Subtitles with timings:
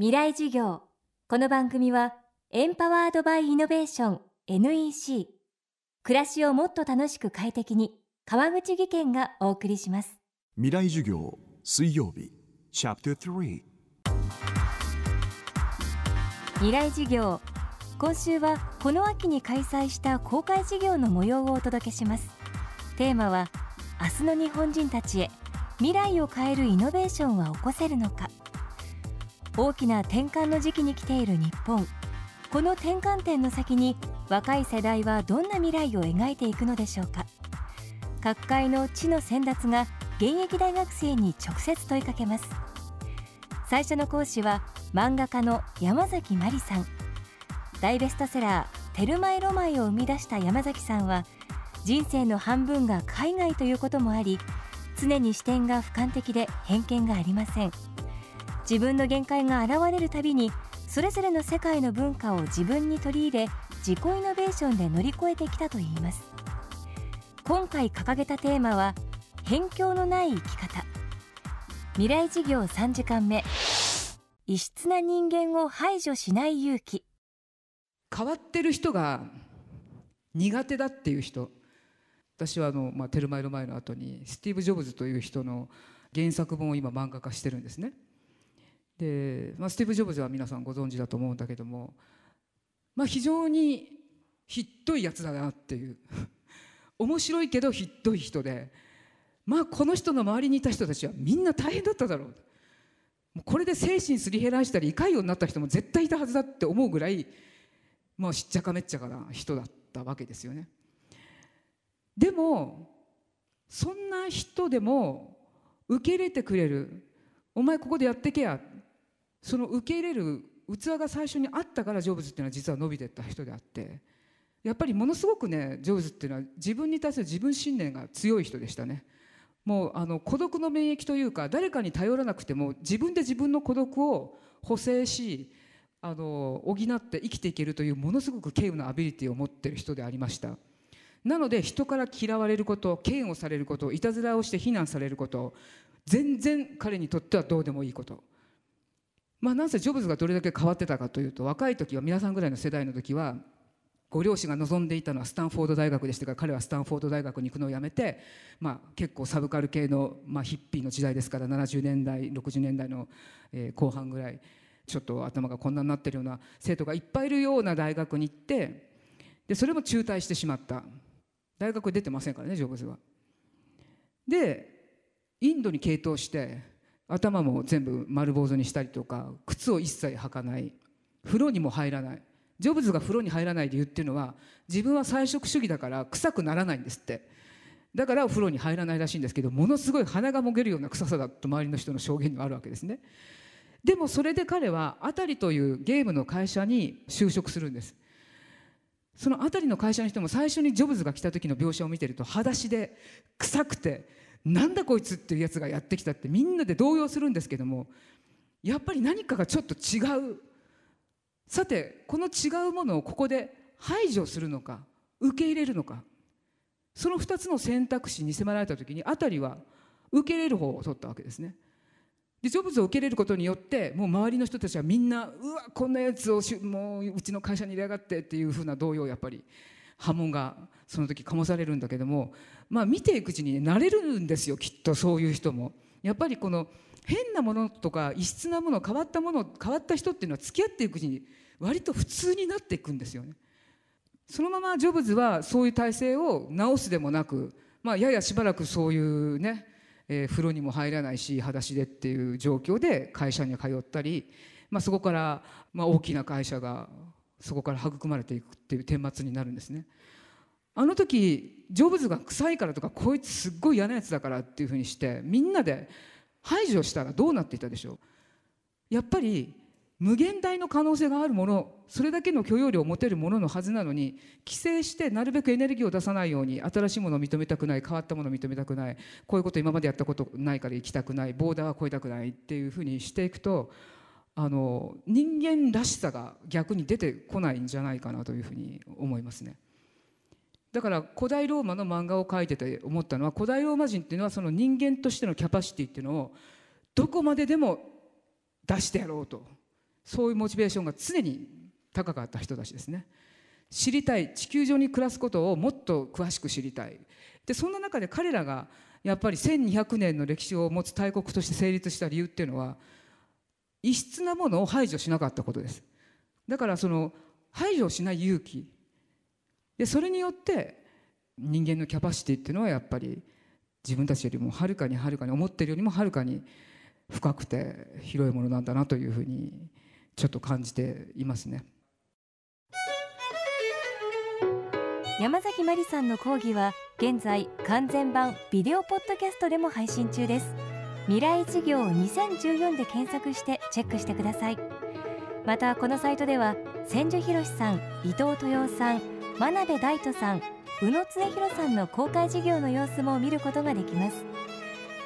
[0.00, 0.82] 未来授業。
[1.28, 2.14] この番組は
[2.52, 5.26] エンパワードバイイノベーション NEC
[6.04, 7.90] 暮らしをもっと楽しく快適に
[8.24, 10.20] 川口義賢がお送りします。
[10.54, 12.30] 未来授業水曜日
[12.70, 13.62] チャプター3
[16.58, 17.40] 未来授業。
[17.98, 22.30] 今週はこの秋に開催した公開授業の模様をお届けします。
[22.96, 23.48] テーマは
[24.00, 25.30] 明日の日本人たちへ
[25.78, 28.30] 未来を変えるイノベーションは起こせるのか
[29.58, 31.84] 大きな転換の時期に来ている日本。
[32.52, 33.96] この転換点の先に
[34.28, 37.26] 若い世代はどんな未来を描いていくのでしょうか。
[38.22, 39.88] 各界の地の先達が
[40.18, 42.48] 現役大学生に直接問いかけます。
[43.68, 44.62] 最初の講師は
[44.94, 46.86] 漫画家の山崎真理さん。
[47.80, 51.24] 大ベストセラー「テルマエロマエ」を生み出した山崎さんは
[51.84, 54.38] 人生の半分が海外ということもあり
[55.00, 57.72] 常に視点が俯瞰的で偏見がありません。
[58.68, 60.52] 自分の限界が現れるたびに
[60.86, 66.22] それぞれの世界の文化を自分に取り入れ自己イノベーションで乗り越えてきたといいます。
[67.44, 68.94] 今回掲げたテーマは
[69.44, 70.84] 辺境のない生き方。
[71.94, 73.42] 未来事業3時間目。
[74.46, 77.04] 異質な人間を排除しない勇気。
[78.14, 79.22] 変わってる人が
[80.34, 81.50] 苦手だっていう人。
[82.36, 85.70] 私はあの、まあ、テルマエロ前の後にスティーブ・ジョブズという人の
[86.14, 87.92] 原作本を今漫画化してるんですね。
[88.98, 91.94] で、まあ、スティーブ・ジョブズは皆さんご存知だと思うんだけども、
[92.96, 93.88] まあ、非常に
[94.46, 95.96] ひっどいやつだなっていう。
[96.98, 98.72] 面白いけどひっどい人で
[99.46, 102.28] まあこの人の周りにいた人たちはみんな大変だっただろう。
[103.34, 107.26] もうこれで精神すり減らしたり胃潰瘍になった人も絶対いたはずだって思うぐらい
[108.16, 110.68] もうしっちゃかめっちゃかな人だったわけですよね。
[112.16, 112.90] でも
[113.68, 115.36] そんな人でも
[115.86, 117.04] 受け入れてくれる
[117.54, 118.60] お前ここでやってけや
[119.48, 124.00] その受け入れる器が最初にあったからジョブズっていうのは実は伸びてった人であって
[124.62, 129.04] やっぱりものすごくねジョブズっていうのは自分に対する自分信念が強い人でしたね。
[129.64, 135.50] もうあの孤独の免疫というか誰かに頼らなくても自分で自分の孤独を補正し
[136.02, 140.58] あの補って生きていけるというものすごく稀有なアビリティを持ってる人でありました。
[141.24, 145.54] なので人から嫌われること嫌悪されることいたずらをして非難されること
[146.04, 148.22] 全然彼にとってはどうでもいいこと。
[149.40, 153.36] まあなんせジョブズがどれだけ変わってたかというと若い時は皆さんぐらいの世代の時は
[154.10, 158.20] ご両親が望んでいたのはスタンフォード大学でしたから彼はスタンフォード大学に行くのをやめて、
[158.58, 163.06] まあ、結構サブカル系の、まあ、ヒッピーの時代ですから70年代60年代の、
[163.52, 164.40] え、後半ぐらい
[164.86, 168.88] ちょっと頭がこんなになってるような生徒がいっぱいいるような大学に行って
[169.46, 170.82] でそれも中退してしまった
[171.58, 172.96] 大学出てませんからねジョブズは。
[174.26, 174.78] で
[175.40, 176.77] インドに傾倒して
[177.08, 180.72] 頭も全部丸坊主にしたりとか靴を一切履かない。
[181.24, 182.22] 風呂にも入らない。
[182.58, 184.34] ジョブズが風呂に入らない理由っていうのは
[184.68, 187.28] 自分は菜食主義だから臭くならないんですって。
[187.94, 193.00] だからお風呂に入らないらしいんですけどものすごい鼻がもげるような臭さだと周りの人の証言があるわけですね。
[193.82, 197.94] でもそれで彼はアタリというゲームの会社に就職するんです。
[199.16, 202.96] そのアタリの会社の人も最初にジョブズが来た時の描写を見てると裸足で
[203.38, 204.08] 臭くて
[204.44, 207.86] なんだこいつっていうやつがやってきたってみんなで動揺するんですけども
[208.62, 210.00] やっぱり何かがちょっと違
[210.30, 210.36] う
[211.46, 214.80] さてこの違うものをここで排除するのか
[215.20, 216.02] 受け入れるのか
[216.94, 219.58] その2つの選択肢に迫られた時にあたりは
[220.10, 221.54] 受け入れる方を取ったわけですね。
[222.42, 229.44] でジョブズを受け入れることによってもう周りの人たちはみんなうわこんなやつをもううちの会社に入れやがってっていうふうな動揺をやっぱり
[229.98, 232.32] 波紋がその時醸されるんだけども
[232.70, 235.72] まあ見ていくうちに、ね、慣れるんですよきっとそういう人も。
[236.02, 236.68] やっぱりこの
[237.04, 241.22] 変なものとか異質なもの変わったもの変わった人っていうのは付き合っていくうちに
[241.58, 243.32] 割と普通になっていくんですよね。
[244.28, 249.66] そのままジョブズはそういう体制を直すでもなく、まあ、ややしばらくそういうね、
[250.06, 254.30] えー、風呂にも入らないし裸足でっていう状況で会社に通ったり、
[254.70, 255.42] まあ、そこから、
[255.72, 256.90] まあ、大きな会社が
[257.40, 259.86] そこから育まれていくっていう顛末になるんですね。
[260.74, 265.88] あの時ジョブズが臭いからとかこいつすっごい嫌なやつだからっていうふうにしてみんなで
[266.42, 267.98] 排除したらどうなっていたでしょ
[268.90, 268.94] う？
[268.94, 269.54] やっぱり
[269.98, 278.96] 無限大の可能性があるものそれだけの許容量を持てるもののはずなのに規制してなるべくエネルギーを出さないように新しいものを認めたくない変わったものを認めたくない
[279.26, 283.72] こういうこと今までやったことないから行きたくないボーダーは越えたくないっていうふうにしていくと
[284.40, 289.56] あの人間らしさが逆に出てこないんじゃないかなというふうに思いますね。
[290.70, 296.32] だから古代ローマの漫画を描いてて思ったのは古代ローマ人っていうのはその人間としてのキャパシティっていうのを
[296.94, 297.80] どこまででも
[298.64, 299.44] 出してやろうと。
[300.04, 301.48] そういうモチベーションが常に
[301.92, 303.08] 高かった人たちですね。
[303.72, 307.00] 知りたい地球上に暮らすことをもっと詳しく知りたい。
[307.44, 308.68] でそんな中で彼らが
[309.02, 312.76] やっぱり1200年の歴史を持つ大国として成立した理由っていうのは
[313.82, 315.82] 異質なものを排除しなかったことです。
[316.48, 317.12] だからその
[317.50, 318.68] 排除しない勇気。
[319.76, 320.82] でそれによって
[321.36, 323.22] 人間のキャパシティっていうのはやっぱり
[323.84, 326.42] 自分たちよりもはるかにはるかに思ってるよりもはるかに
[327.10, 329.52] 深くて広いものなんだなというふうに
[330.16, 331.64] ちょっと感じていますね。
[335.20, 340.67] 山崎まりさんの講義は現在完全版ビデオポッドキャストでも配信中です。
[341.08, 344.58] 未来事業2014で検索してチェックしてください。
[345.46, 346.54] またこのサイトでは
[346.86, 349.00] 千住博さん伊藤豊さん
[349.38, 350.42] 真鍋大斗さん
[350.82, 354.24] 宇野恒弘さんの公開事業の様子も見ることができます。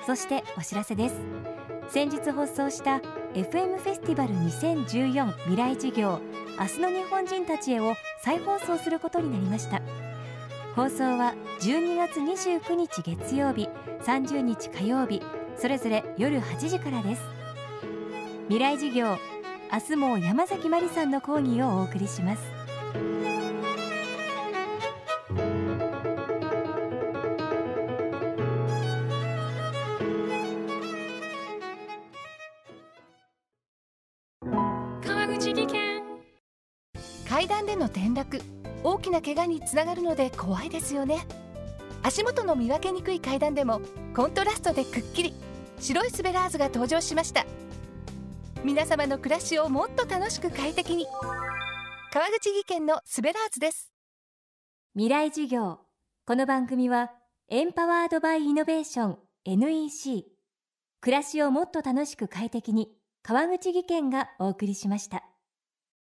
[0.04, 1.14] そしてお知らせです。
[1.88, 3.00] 先日放送した
[3.34, 6.20] FM フェスティバル2014未来事業
[6.58, 9.80] 明日の日本人たちへを再放送することになりました。
[10.74, 13.68] 放送は12月29日月曜日
[14.00, 15.22] 30日火曜日
[15.56, 17.22] それぞれ夜8時からです。
[18.48, 19.16] 未来事業
[19.72, 22.42] 明日も山崎まりさんの講義をお送りします。
[35.04, 36.02] 川口技研。
[37.28, 38.40] 階段での転落
[38.84, 41.24] 大きな怪我につながるので怖いですよね
[42.02, 43.80] 足元の見分けにくい階段でも
[44.14, 45.34] コントラストでくっきり
[45.78, 47.46] 白いスベラーズが登場しました。
[48.64, 51.06] 皆様の暮らしをもっと楽しく快適に。
[52.12, 53.92] 川口技研のスベラーズです。
[54.94, 55.80] 未来事業。
[56.26, 57.10] この番組は
[57.48, 60.24] エンパワードバイイノベーション NEC
[61.00, 65.31] 暮らしをもっと楽しく快適に川口義賢がお送りしました。